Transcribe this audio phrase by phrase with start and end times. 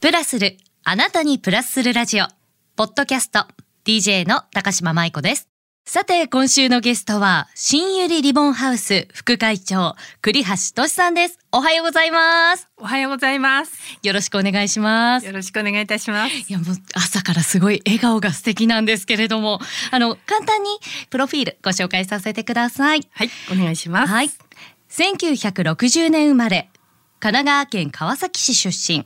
[0.00, 2.26] プラスる、あなたにプラスするラジオ、
[2.76, 3.46] ポッドキャスト、
[3.84, 5.48] DJ の高島舞子です。
[5.86, 11.40] さて、今週のゲストは、新ゆりリボンハウス副会長、栗橋俊さんです。
[11.50, 12.68] おはようございます。
[12.76, 13.72] おはようございます。
[14.04, 15.26] よろしくお願いします。
[15.26, 16.32] よろしくお願いいたします。
[16.32, 19.58] いや、もう朝からすごい笑顔が素敵なんですけれども、
[19.90, 20.78] あの、簡単に
[21.10, 23.00] プロフィールご紹介させてください。
[23.10, 24.12] はい、お願いします。
[24.12, 24.30] はい。
[24.90, 26.70] 1960年生まれ、
[27.18, 29.04] 神奈川県川崎市出身。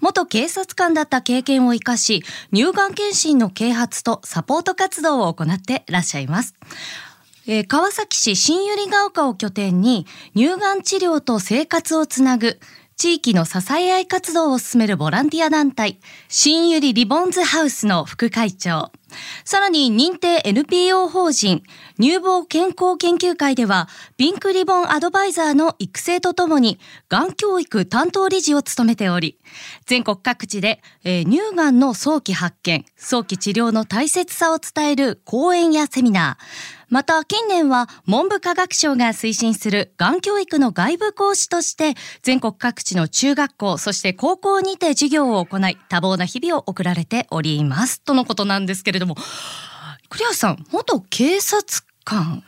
[0.00, 6.54] 元警察官だった経験を生かし、乳がん検診の啓発とサポート活動を行ってらっしゃいます。
[7.46, 10.06] えー川崎市新百合ヶ丘を拠点に
[10.36, 12.60] 乳がん治療と生活をつなぐ
[12.96, 18.92] 地域の支え合い活動を進めるボランティア団体新百合リボンズハウスの副会長
[19.44, 21.62] さらに認定 NPO 法人
[21.98, 26.78] 乳房健康研究会ではピンクリボンアドバイザーの育成とともに
[27.08, 29.38] がん教育担当理事を務めており
[29.86, 48.00] 全国各地で、えー乳がんの早期発見早期治療の大切さを伝える講演やセミナーまた近年は文部科学省が推進するがん教育の外部講師として全国各地の中学校そして高校にて授業を行い多忙な日々を送られております。
[48.02, 49.14] とのことなんですけれども
[50.08, 52.42] 栗橋さん元警察官、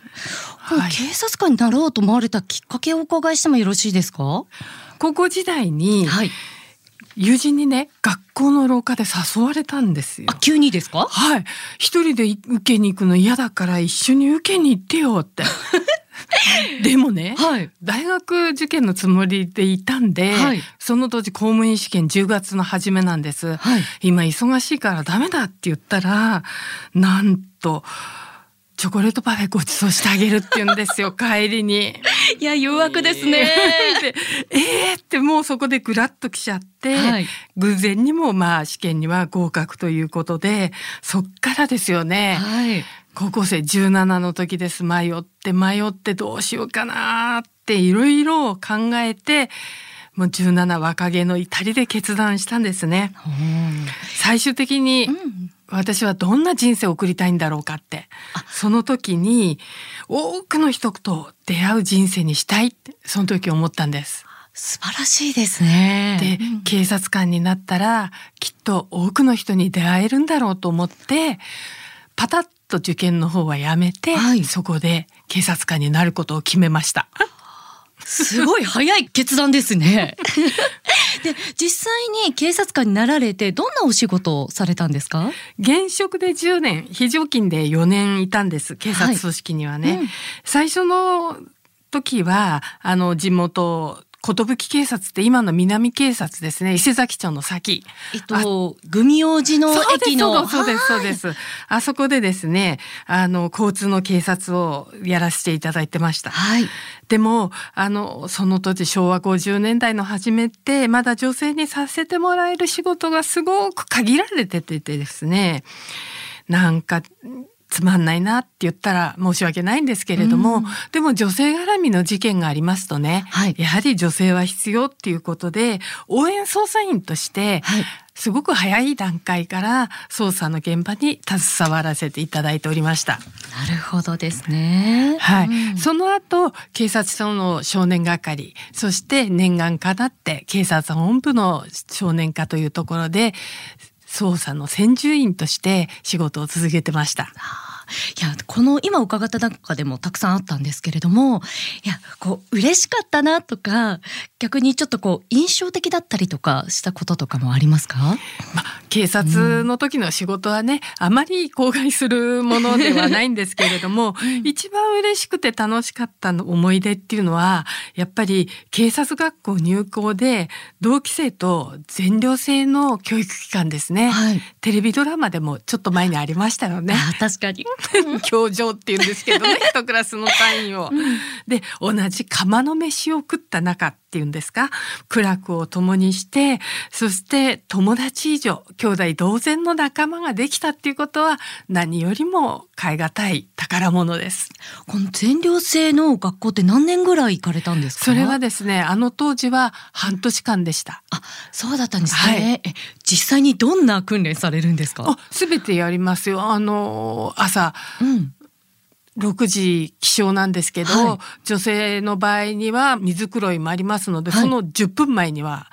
[0.58, 4.44] はい警察官になろうと思われたきっかけをお伺いしてもよろしいですか？
[4.98, 6.30] 高校時代にはい
[7.16, 10.34] 友人にね、学校の廊下で誘われたんですよあ。
[10.40, 11.06] 急にですか？
[11.10, 11.44] はい、
[11.78, 12.38] 一人で受
[12.74, 15.42] けに行くの嫌だから一緒に受けに行ってよって。
[16.82, 23.56] でもね、はい大学受験のつもりでいたんで、はいその当時公務員試験10月の初めなんです。
[23.56, 26.42] はい今忙しいからダメだって言ったら
[26.94, 27.84] なんと
[28.76, 31.94] チョコレートパフェご馳走してあげるって言うんですよ帰りに。
[32.42, 33.46] いや誘惑ですね。
[34.02, 34.14] で
[34.50, 37.26] えーってもうそこでグラッときちゃって、はい。
[37.56, 42.34] 偶然にもまあ試験には合格ということでそっからですよね。
[42.40, 42.84] はい。
[43.14, 44.82] 高校生17の時です。
[44.82, 49.48] 迷って迷ってどうしようかなっていろいろ考えて
[50.16, 53.12] もう17若気の至りで決断したんですね。
[54.16, 58.08] 最終的にうん私はどんな人生を送りたいんだろうかって
[58.48, 59.58] その時に
[60.08, 64.26] 多くの人と出会う人生にしたいってその時思ったんです。
[64.54, 71.38] 素晴らしいですねで、警察官になったらきっと多くの人に出会えるんだろうと思って
[72.16, 77.08] パタッと受験の方はやめて、はいそこで警察官になることを決めました。
[78.04, 80.16] すごい早い決断ですね。
[81.22, 81.92] で、実際
[82.26, 85.30] に警察官になられて、どんなお仕事をされたんですか？
[85.58, 90.08] 現職で10年非常勤で4年いたんです警察組織にはね、うん。
[90.44, 91.36] 最初の
[91.90, 96.74] 時はあの地元寿警察って今の南警察ですね。
[96.74, 97.84] 伊勢崎町の先。
[98.14, 100.46] えっと、グミ王子の駅の。
[100.46, 101.40] そうですそうですそうです。
[101.68, 106.30] あそこでですねあの交通の警察をやらせていただいてました。
[106.30, 106.68] はい。
[107.08, 115.64] でもあのその当時昭和50年代の初めってまだ女性にさせてもらえる仕事がすごく限られててですね。
[116.48, 117.02] なんか
[117.72, 120.64] つまんないなって言ったら申し訳ないんですけれども、うん。
[120.92, 123.54] でも女性絡みの事件がありますとね、はい。
[123.56, 127.84] やはり女性は必要っていうことで応援捜査員として、はい。
[128.14, 133.18] すごく早い段階から捜査の現場に携わらせていただいておりました。
[133.68, 135.16] なるほどですね。
[135.18, 135.78] はい、うん。
[135.78, 143.32] その後警察署の少年係そして念願かなって警察本部の少年課というところで
[144.12, 147.32] 捜査の専従員として仕事を続けてました。
[148.20, 151.42] いや、この今伺った中でもたくさんあったんですけれども、
[151.84, 154.00] いや、こう、嬉しかったなとか、
[154.38, 157.98] 逆にちょっとこう、印象的だったりとかしたこととかもありますか？
[158.54, 164.14] まあ、警察の時の仕事はね、あまり口外するものではないんですけれども、
[164.44, 170.48] 一番嬉しくて楽しかったの思い出っていうのはやっぱり警察学校入校で
[170.80, 174.40] 同期生と全寮制の教育機関ですね、はい。
[174.60, 176.94] テレビドラマでもちょっと前にありましたよね。
[176.94, 177.64] あ確かに。
[178.24, 180.90] 教場って言うんですけどね 一クラスの単位を。
[181.46, 184.70] で同じ釜の飯を食った仲っていうんですか？
[185.08, 191.38] 苦楽を共にしてそして友達以上兄弟同然の仲間ができたっていうことは
[191.68, 194.50] 何よりも買い難い宝物です。
[194.86, 198.04] この全寮制の学校って何年ぐらい行かれたんですか？
[198.06, 201.02] それはですねあの当時は半年間でした。
[201.10, 201.20] あ、
[201.52, 202.60] そうだったんですね。
[202.64, 205.04] え、実際にどんな訓練されるんですか？
[205.06, 206.42] あ、すべてやりますよ。
[206.42, 208.34] あの朝うん。
[209.18, 211.18] 6時起床なんですけど、はい。
[211.44, 214.40] 女性の場合には水黒いもありますので、はい。
[214.40, 215.70] その10分前には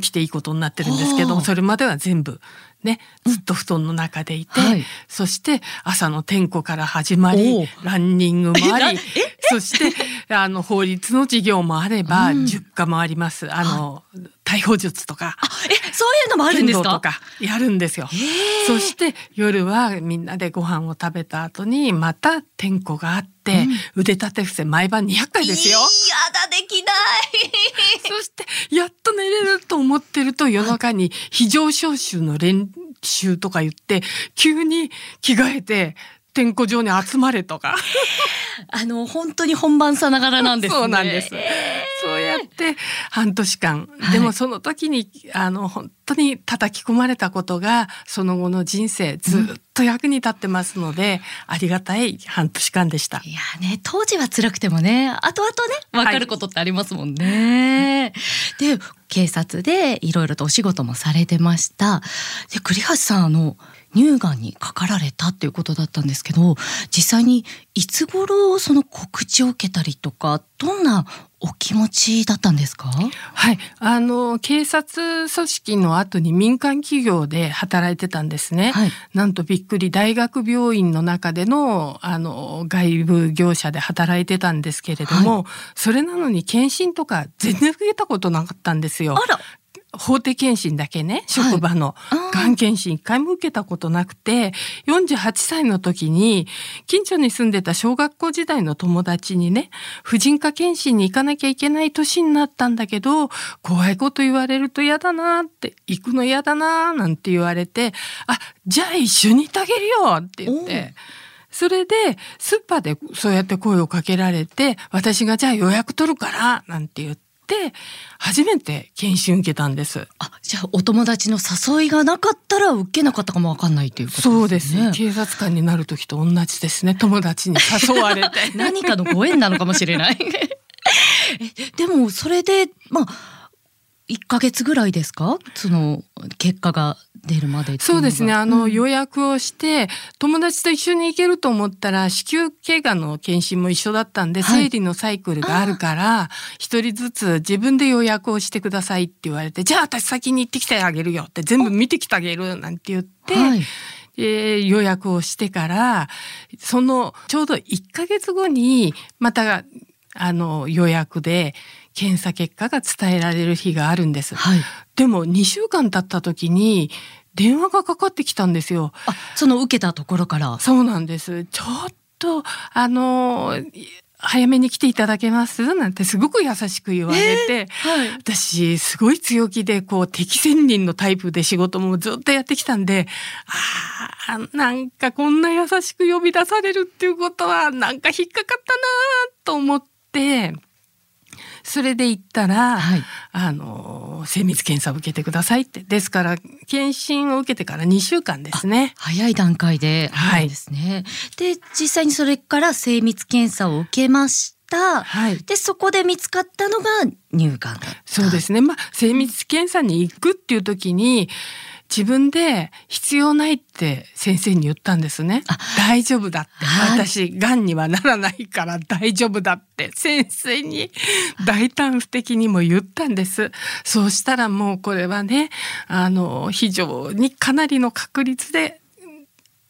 [0.00, 2.40] 起きていいことになってるんですけども、それまでは全部
[2.82, 4.84] ね、ずっと布団の中でいて、はい。
[5.06, 8.98] そして朝の点呼から始まり、ランニングもあり、
[9.48, 13.52] そしてあの法律の授業もあれば、うん10科もあります。
[13.52, 14.02] あの、
[14.44, 15.36] 逮捕術とか。
[15.70, 17.00] え、そういうのもあるんですか？
[17.40, 18.08] やるんですよ。
[18.66, 25.78] そして夜はみんなでご飯を食べた後にまた点呼があって、腕立て伏せ毎晩200回ですよ。
[25.78, 25.86] や
[26.32, 26.96] だ、できない。
[28.08, 32.68] そしてやっと寝れると思ってると夜中に非常招集の練
[33.02, 34.02] 習とか言って
[34.34, 34.90] 急に
[35.20, 35.96] 着替えて
[36.36, 37.76] 点呼場に集まれとか。
[38.68, 40.78] あの、本当に本番さながらなんですね。
[40.78, 41.30] そうなんです。
[42.02, 42.76] そうやって
[43.10, 53.20] 半年間、はいでもその時にあの本当に叩き込まれたことがその後の人生ずっと役に立ってますので、ありがたい半年間でした。
[53.24, 58.12] いやね、当時は辛くてもね、後々ね、わかることってありますもんね。
[58.58, 58.78] で、
[59.08, 62.00] 警察でいろいろとお仕事もされてました。
[62.52, 63.56] で、栗橋さん、あの、
[63.96, 66.54] 乳がんにかかられたっていうことだったんですけど、
[66.90, 67.44] 実際に
[67.74, 71.06] いつ頃その告知を受けたりとか、どんな
[71.40, 72.88] お気持ちだったんですか？
[72.88, 78.72] はい、あの警察組織の後に民間企業で働いてたんですね。
[78.72, 78.90] はい。
[79.14, 89.14] なんとびっくり大学病院の中でのあの外部業者で働いてたんですけれども、それなのに検診とか全然受けたことなかったんですよ。
[89.16, 89.38] あら、
[89.98, 91.94] 法定検診だけね職場の
[92.32, 94.52] がん検診一回も受けたことなくて
[94.86, 96.46] 48歳の時に
[96.86, 99.70] 近所に住んでた小学校時代の友達にね
[100.02, 103.28] 婦人科検診に行かなきゃいけない年になったんだけど
[103.62, 107.92] 怖いこと言われると嫌だなって行くの嫌だななんて言われて
[108.26, 110.94] あじゃあ一緒に行ってあげるよって言って。
[111.48, 111.94] それで
[112.38, 117.25] スーパーでそうやって声をかけられて私がじゃあ予約取るからなんて言って
[118.18, 120.08] 初めて研修受けたんです。
[120.18, 124.80] あ、じゃあお友達の誘いがなかったら受けなかったかもわかんないということですね。
[124.80, 124.98] そうです。
[124.98, 126.94] 警察官になる時と同じですね。
[126.94, 127.56] 友達に
[127.88, 128.30] 誘われて。
[128.56, 130.18] 何かのご縁なのかもしれない。
[131.58, 133.35] えでもそれでまあ
[134.08, 135.38] 1ヶ月ぐらいですか？
[135.54, 136.02] その
[136.38, 138.32] 結果が出るまでそうですね。
[138.32, 138.72] あの、うん。
[138.72, 139.88] 予約をして、
[140.20, 144.64] 友達と一緒に行けると思ったら、子宮頸がんの検診も一緒だったんで、はい。
[144.64, 146.28] 生理のサイクルがあるから、
[146.60, 153.62] 一人ずつ自分で予約をしてくださいって言われて、じゃあ私先に行ってきてあげるよって、全部見てきてあげるなんて言って、はい。
[154.18, 156.08] えー予約をしてから、
[156.58, 159.64] そのちょうど1ヶ月後に、また、
[160.18, 161.54] あの、予約で
[161.94, 164.34] 検査結果が伝えられる日があるんです。
[164.34, 164.60] はい
[164.96, 166.90] でも2週間経った時に、
[167.34, 168.92] 電話がかかってきたんですよ。
[169.06, 171.44] あその受けたところからそうなんです。
[171.44, 172.42] ちょっと、
[172.72, 173.54] あの、
[174.18, 175.74] 早めに来ていただけます？
[175.74, 183.06] なんてすごく優しく言われて、はい私すごい強気でこう敵専任のタイプで仕事もずっとやってきたんで
[184.26, 188.80] あーなんかこんな優しく呼び出されるっていうことはなんか引っかかったな
[189.44, 189.88] と思って
[191.62, 193.02] それで行ったら、はい。
[193.32, 195.80] あの精密検査を受けてくださいって。
[195.80, 196.36] ですから
[196.66, 198.94] 検診を受けてから2週間ですね。
[198.96, 200.48] 早い段階ではい。
[200.48, 201.04] ですね、
[201.36, 205.38] で実際にそれから精密検査を受けました、はい。
[205.38, 206.84] でそこで見つかったのが
[207.32, 208.60] 乳がんそうですね。
[208.60, 211.28] まあ、精密検査に行くっていう時に、
[211.88, 215.56] 自分で必要ないって先生に言ったんですねあ。
[215.78, 216.50] 大丈夫だって。
[216.64, 220.90] はい私、癌にはならないから 大丈夫だって先生に
[221.44, 223.52] 大胆不敵にも言ったんです。
[223.84, 225.50] そうしたらもうこれはね、
[225.86, 228.80] あの、非常にかなりの確率で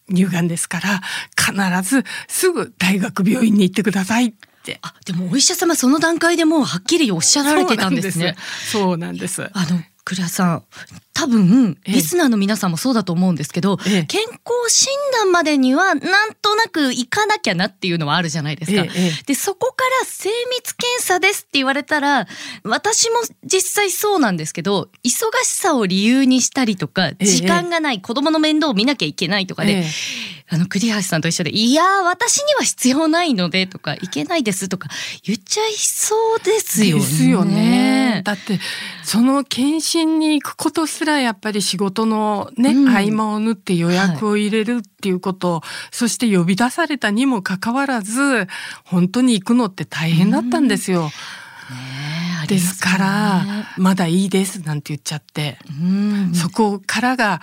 [0.08, 1.00] 乳がんですから、
[1.37, 4.32] 必ずすぐ大学病院に行ってくださいっ
[4.64, 4.78] て。
[4.82, 8.37] あでもお医者様その段階でもうはっきりおっしゃられてたんですね。
[8.70, 9.35] そうなんです。
[9.35, 10.62] そうなんですあの栗原さん
[11.12, 11.94] 多分ええ。
[11.94, 14.02] リスナーの皆さんもそうだと思うんですけど、ええ。
[14.04, 18.84] 健康診断までにはなんとなく行かなきゃなっていうのはあるじゃないですか。
[18.84, 22.28] えでそこから精密検査ですって言われたら
[22.64, 25.10] 私も実際そうなんですけど忙
[25.42, 27.25] しさを理由にしたりとかえ。
[27.25, 34.88] 時間がない、子供の面倒を見なきゃいけないとかで、ええあの栗橋さんと一緒で「いやー私には必要ないので」とか「いけないです」とか
[35.24, 37.02] 言っちゃいそうですよね。
[37.02, 38.22] ですよね。
[38.24, 38.60] だって
[39.02, 48.46] その検診に行くことすらやっぱり仕事のね、うん合間を縫って予約を入れるっていうこと、そして呼び出されたにもかかわらず
[48.84, 51.06] 本当に行くのって大変だったんですよ。
[51.06, 51.12] ね
[51.70, 53.44] えありますですから
[53.76, 57.40] まだいいですなんて言っちゃって、うんそこからが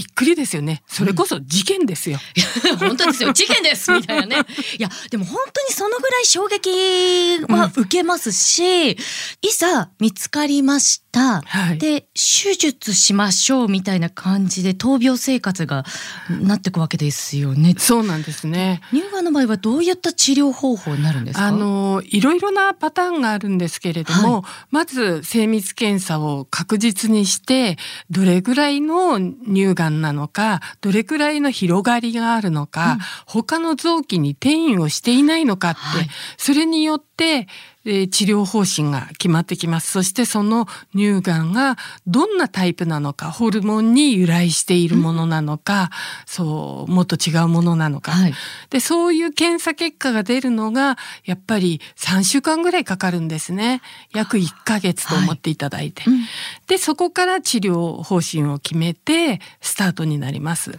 [0.00, 0.82] びっくりですよね。
[0.86, 2.18] それこそ事件ですよ。
[2.80, 4.36] 本当ですよ事件ですみたいなね
[4.78, 6.70] いやでも本当にそのぐらい衝撃
[7.52, 8.96] は受けますし、い
[9.58, 15.84] ざ見つかりました、はいで手術しましょうみたいな感じで闘病生活が
[16.28, 17.74] なっていくわけですよね。
[17.78, 18.80] そうなんですね。
[18.92, 21.46] 乳がんの場合はどういった治療方法になるんですか？
[21.46, 27.76] あのいろいろなパターンがあるんですけれども、はまず精密検査を確実にして
[28.10, 37.48] どれぐらいの乳がんなのかどれぐらいの広がりがあるのか、うん他の臓器に転移をしていないのかって、はいそれによって
[37.84, 39.90] えー治療方針が決まってきます。
[39.90, 45.90] そしてその乳がんがどんなタイプなのか、ホルモンに由来しているものなのか、
[46.26, 48.12] そう、もっと違うものなのか。
[48.12, 48.34] はい
[48.70, 53.82] で、そういう検査結果が出るのが、やっぱり3週間ぐらいかかるんですね。
[54.14, 56.04] 約1ヶ月と思っていただいて。
[56.06, 56.20] うん
[56.66, 60.78] で、そこから治療方針を決めて、スタートになります。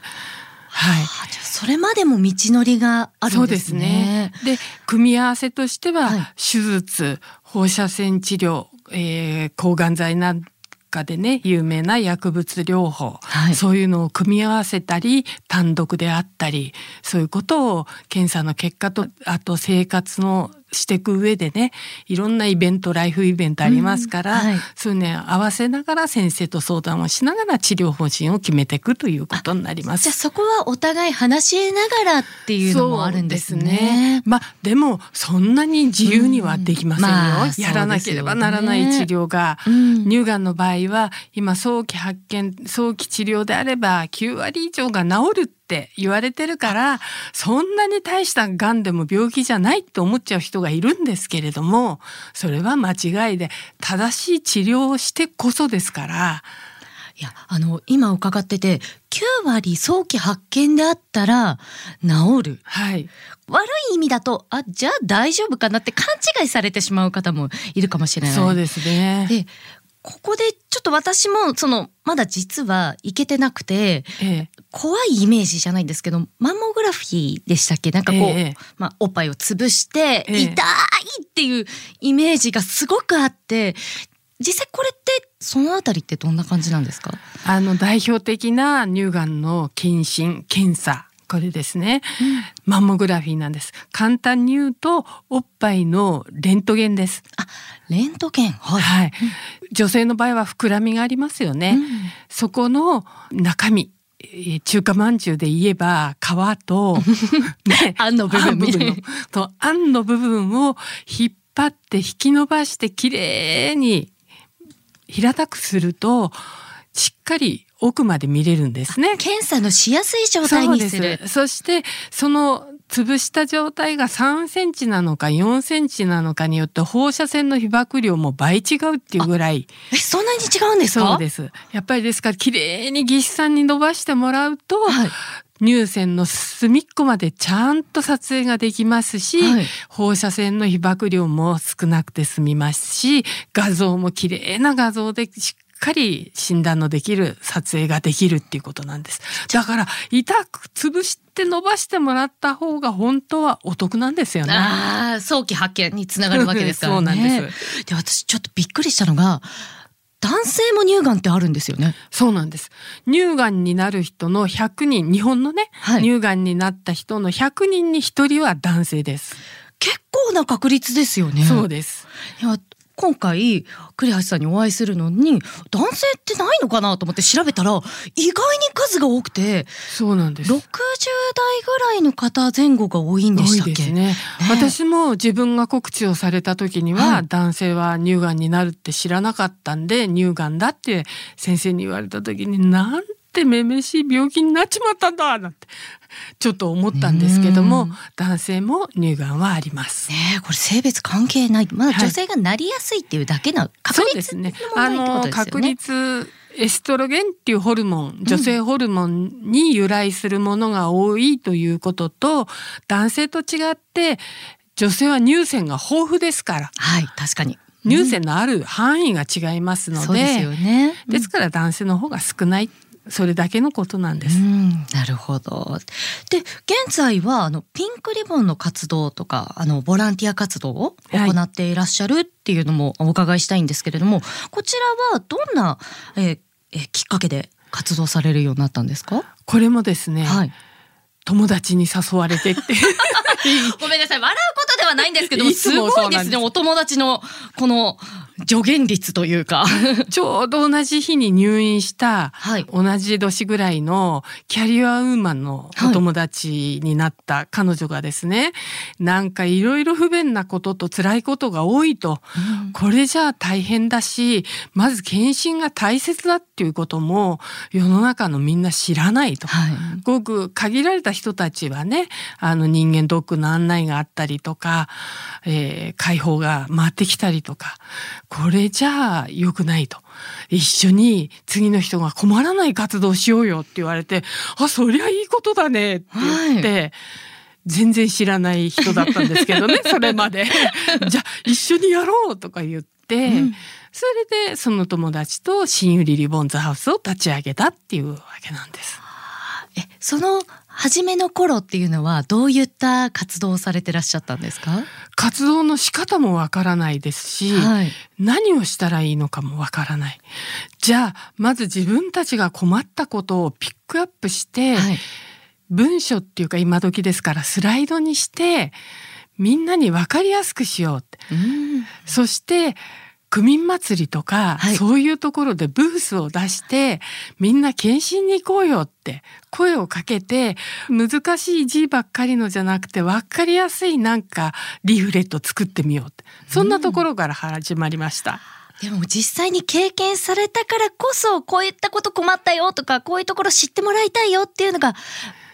[0.74, 1.04] はい。
[1.04, 4.32] あじゃあそれまでも道のりがあるんですね。
[4.46, 10.44] で組み合わせとしては、はい手術放射線治療、えー抗がん剤なん
[10.90, 21.72] かでね有名な薬物療法、はいそういうのを組み合わせたり単独であったりそういうことを検査の結果とあと生活のしていく上でね
[22.08, 30.14] いろんなイベントライフイベントありますから、うんはいそういうね合わせながら先生と相談をしながら治療方針を決めていくということになりますじゃあ。
[30.14, 34.22] そこはお互い話しながらっていうのもあるんですね。
[34.26, 37.12] まあでもそんなに自由にはできませんよ。
[37.12, 39.58] うんまあやらなければならない治療が。
[39.66, 47.00] うん乳がんの場合は今早期発見早期治療であれば9割以上が治るって言われてるから
[47.32, 52.02] そんなに大したがんでも病気じゃないって思っちゃう人がいるんですけれども
[52.34, 53.50] それは間違いで
[53.80, 56.44] 正しい治療をしてこそですから
[57.18, 58.80] いやあの今伺ってて
[59.12, 61.60] 9割早期発見であったら
[62.02, 63.08] 治るはい
[63.48, 66.06] 悪い意味だとあじゃあ大丈夫かなって勘
[66.42, 68.36] 違いされてしまう方もいるかもしれない。
[68.36, 69.28] そうですね。
[69.30, 69.46] で
[70.04, 74.50] ここでちょっと私もそのまだ実はいけてなくてええ。
[74.72, 77.92] 怖いイメージじゃないんですけどマンモグラフィーでしたっけ？
[77.92, 78.56] なんかこう、ええ。
[78.78, 80.40] まあ、おっぱいを潰してええ。
[80.40, 80.66] 痛い
[81.24, 81.66] っていう
[82.00, 83.76] イメージがすごくあって
[84.40, 87.12] 実際これってそのあたりってどんな感じなんですか？
[87.46, 92.02] あの代表的な乳がんの検診検査これですね、
[92.66, 93.72] マンモグラフィーなんです。
[93.94, 97.24] 簡単に言うとおっぱいのレントゲンです。
[97.88, 98.52] レントゲン。
[98.52, 99.12] はい、はい、
[99.72, 101.88] 女性の場合は膨らみがありますよね、うん。
[102.28, 106.98] そこの中身えー中華まんじゅうで言えば皮と、
[107.66, 108.96] ねあんの部分あん部分の
[109.32, 110.76] とあんの部分を
[111.08, 114.12] 引っ張って引き伸ばしてきれいに
[115.08, 116.34] 平たくすると
[116.92, 119.18] しっかり奥まで見れるんですね。
[119.18, 121.20] 検査のしやすい状態にする。
[121.28, 129.68] そしてその潰した状態が3センチなのか4センチなのかによって放射線の被曝量も倍違うっていうぐらい。
[129.94, 131.08] えそんなに違うんですか？
[131.08, 131.50] そうです。
[131.72, 135.10] やっぱりですから綺麗に技師さんに伸ばしてもらうと、はい。
[135.64, 139.66] 乳腺の隅っこまでちゃんと撮影ができますし、はい。
[139.90, 143.24] 放射線の被曝量も少なくて済みますし
[143.54, 149.20] 画像も綺麗な画像でしっかり診断のできる撮影ができるっていうことなんです。
[149.52, 154.54] だから痛く潰して伸ばしてもらった方が本当はお得なんですよね。
[154.54, 156.98] ああ早期発見につながるわけですからね。
[157.02, 159.42] そうなんですで私ちょっとびっくりしたのが
[160.22, 161.96] 男性も乳がんってあるんですよね。
[162.12, 162.70] そうなんです。
[163.08, 169.36] 乳がんになる人の100人、日本のね、はい乳がんになった人の100人に1人は男性です。
[169.80, 171.44] 結構な確率ですよね。
[171.44, 172.08] そうです。
[172.40, 172.56] いや
[172.96, 173.66] 今回
[173.98, 177.72] 栗橋さんにお会いするのに男性ってないのかなと思って調べたら
[178.16, 180.60] 意外に数が多くてそうなんです60。
[180.60, 180.64] 代
[181.66, 183.72] ぐらいの方前後が多いんで多したっけ？
[183.72, 184.16] いですね。
[184.50, 191.06] 私も自分が告知をされた時には、はい男性は乳がんになるって知らなかったんで乳がんだって
[191.38, 195.68] 先生に言われた時になんてめめしい病気になっちまったんだなんて
[196.40, 200.12] ちょっと思ったんですけどもうん男性も乳がんはあります。
[200.12, 204.76] ねえこれ性別関係ないまだはい女性がなりやすいっていうだけの確そうで率のすね問。
[204.76, 205.46] 題ってこあのとですよね。
[205.46, 212.48] 確率エストロゲンっていうホルモン女性ホルモンに由来するものが多いということと
[212.90, 214.20] 男性と違って
[214.76, 220.94] 女性は乳腺が豊富ですからはい確かに乳腺のある範囲が違いますので、ですよね。
[221.08, 222.70] ですから男性の方が少ない
[223.10, 224.38] それだけのことなんです。
[224.38, 225.80] うん、なるほど。
[226.30, 234.76] で、現在はあのピンクリボンの活動とかあのボランティア活動を行っていらっしゃるっていうのもお伺いしたいんですけれども、こち
[235.12, 235.78] らはどんな、
[236.16, 236.40] えー
[236.74, 239.24] えーきっかけで活動されるようになったんですか？
[239.46, 240.54] これもですね、はい。
[241.26, 242.62] 友達に誘われてって
[243.80, 247.22] ごめんなさい、笑うことではないんですけども、すごいですね、お友達の
[247.58, 247.98] この
[248.48, 249.66] 助言率というか。
[250.10, 252.66] ちょうど同じ日に入院したはい。
[252.72, 258.54] 同じ年ぐらいのキャリアウーマンのお友達になった彼女がですね、
[259.00, 262.22] なんかいろいろ不便なことと辛いことが多いと、
[262.74, 267.40] これじゃあ大変だしまず検診が大切だっていうことも
[267.72, 269.48] 世の中のみんな知らないと。
[269.48, 269.72] はい。
[270.04, 272.08] ごく限られた人たちはね
[272.40, 274.90] あの人間ドックの案内があったりとか、
[275.46, 277.78] えー解放が回ってきたりとか
[278.32, 279.98] これじゃあ良くないと
[280.50, 284.24] 一緒に次の人が困らない活動しようよって言われて
[284.58, 286.92] あそりゃいいことだねって言って。
[287.68, 290.48] 全然知らない人だったんですけどね それまで
[291.08, 293.56] じゃあ一緒にやろうとか言って、うん
[293.94, 299.02] それでその友達と新百合リボンズハウスを立ち上げたっていうわけなんです。
[299.78, 304.84] えその初めの頃っていうのはどういった活動をされてらっしゃったんですか、
[305.16, 310.20] 活動の仕方もわからないですし、はい何をしたらいいのかもわからない。
[310.80, 314.98] じゃあまず自分たちが困ったことをピックアップして、はい
[315.72, 318.74] 文章っていうか今時ですからスライドにして
[319.38, 321.18] みんなに分かりやすくしようって。
[321.32, 322.76] うんそして
[323.32, 327.00] 区民祭りとか、はいそういうところでブースを出して
[327.40, 330.56] みんな検診に行こうよって声をかけて
[330.90, 338.40] 難しい字ばっかりのじゃなくて分かりやすいなんかリーフレット作ってみようってそんなところから始まりました。
[338.82, 344.94] でも実際に経験されたからこそこういったこと困ったよとかこういうところ知ってもらいたいよっていうのが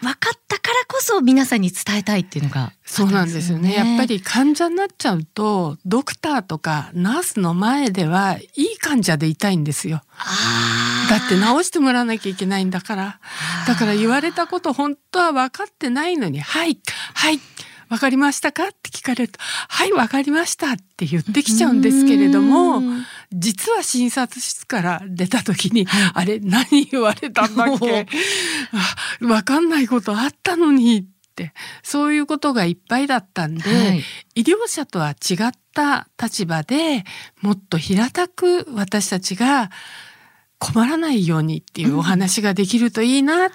[0.00, 3.74] 分かったからこそ皆さんに伝えたいっていうのがそうなんですよね。
[3.74, 10.02] やっぱり患者になっちゃうとドクターとかナースの前ではいい患者でいたいんですよ。
[11.10, 13.20] だって治してもらわなきゃいけないんだから。
[13.66, 16.78] だから言われたこと本当は分かってないのに「はい
[17.14, 17.40] はい
[17.88, 23.04] 分かりましたか?」って聞かれると「はい分かりました」って言ってきちゃうんですけれどもうん。
[23.30, 28.06] 実は診察室から出た時に「あれ何言われたんだっけ？
[28.72, 31.04] あ分かんないことあったのに」っ
[31.36, 34.04] てそういうことがいっぱいだったんで、はい。
[34.34, 37.04] 医療者とは違った立場で
[37.42, 39.70] もっと平たく私たちが
[40.58, 43.54] 困らないようにっていうお話ができるといいなって、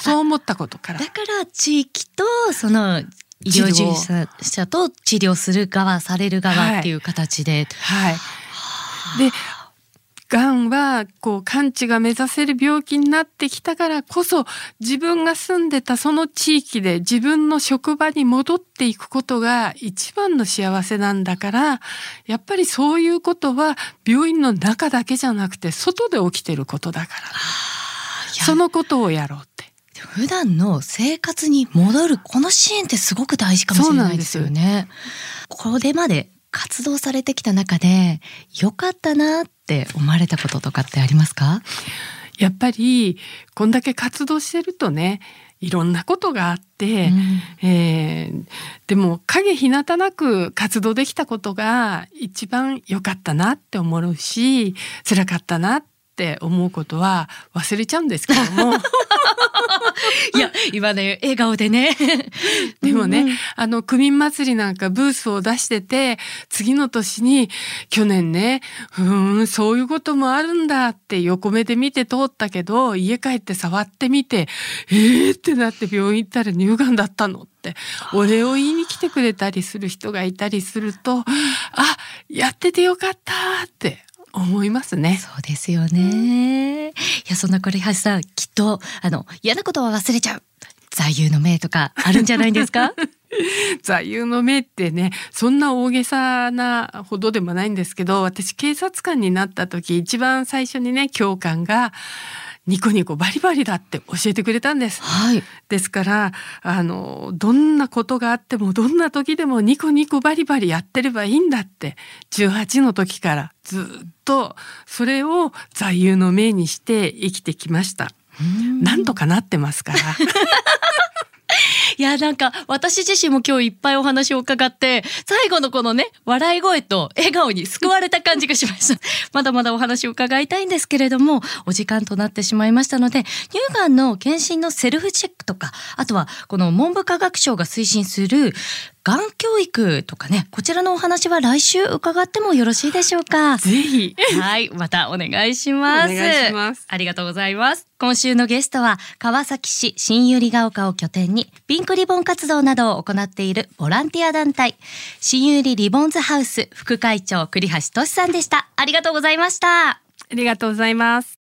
[0.00, 0.98] そう思ったことから。
[0.98, 3.02] だから地域とその
[3.44, 8.14] 医療従事者と治療する側される側っていう形で、はい。
[9.18, 9.30] で、
[10.28, 14.46] がんはこう完治が目指せる病気になってきたからこそ
[14.80, 21.80] 自分が住んでたその地域で自分の職場に戻っていくことが一番の幸せなんだから
[22.26, 27.28] やっぱりそういうことは病院の中だけじゃなくて外で起きてることだから
[28.44, 29.53] そのことをやろう。
[30.06, 34.88] 普段の生活に戻るこの支援ってすごく大事かもしれないですよね。
[35.48, 38.20] これまで活動されてきた中で
[38.60, 41.62] 良かったなって思われたこととかってありますか？
[42.38, 43.18] やっぱり
[43.54, 45.20] こんだけ活動してるとね
[45.60, 47.08] いろんなことがあって、
[47.62, 48.44] うんえー
[48.86, 54.74] でも影日向なく活動できたことが一番良かったなって思うし
[55.08, 55.84] 辛かったなっ
[56.16, 58.74] て思うことは忘れちゃうんですけども。
[60.34, 61.96] いや今ね笑顔でね。
[62.82, 63.36] でもね、うんうん。
[63.56, 67.48] あの区民祭りなんかブースを出してて次の年に
[67.88, 68.60] 去年ね
[68.98, 74.48] うーんそういうこともあるんだって横目で見て通ったけど家帰って触ってみて
[74.90, 77.74] えーってなって病院行ったら乳がんだったのって
[78.12, 81.24] お礼を言いに来てくれたりする人がいたりするとあ
[82.28, 83.32] やっててよかった
[83.64, 84.03] って
[84.34, 85.18] 思いますね。
[85.20, 86.88] そうですよね。
[86.90, 86.92] い
[87.28, 90.42] やそんなこれ橋さんきっとあの嫌なことは忘れちゃう
[90.90, 92.92] 座右の銘とかあるんじゃないですか？
[93.82, 101.92] 座右の銘ってねそんな大げさなほどでもないんですけど私警察官になった時一番最初にね教官が
[102.66, 105.02] ニコニコバリバリだって教えてくれたんです。
[105.02, 105.42] はい。
[105.68, 111.96] ですからあのどんなことがあってもどんな時でもニコニコバリバリやってればいいんだって
[112.30, 118.10] 18の時からずっとそれを座右の銘にして生きてきました。
[118.80, 119.98] なんとかなってますから。
[121.96, 129.00] いやなんか私自身も今日いっぱいお話を伺って最後のこのね笑い声と笑顔に救われた感じがしました
[129.32, 138.54] まだまだお話を伺いたいんですけれどもお時間となってしまいましたので乳がんの検診のセルフチェックとかあとはこの文部科学省が推進する
[139.04, 143.58] がん教育とかね、こちらのお話は来週伺ってもよろしいでしょうか？
[143.58, 144.16] ぜひ。
[144.40, 146.14] はい、またお願いします。
[146.14, 146.86] お願いします。
[146.88, 147.86] ありがとうございます。
[147.98, 154.76] 今週のゲストは、川崎市新百合ヶ丘を拠点に、ピンクリボン活動などを行っているボランティア団体、
[155.20, 158.68] 新百合リボンズハウス副会長栗橋俊さんでした。
[158.74, 159.90] ありがとうございました。
[159.90, 161.38] ありがとうございます。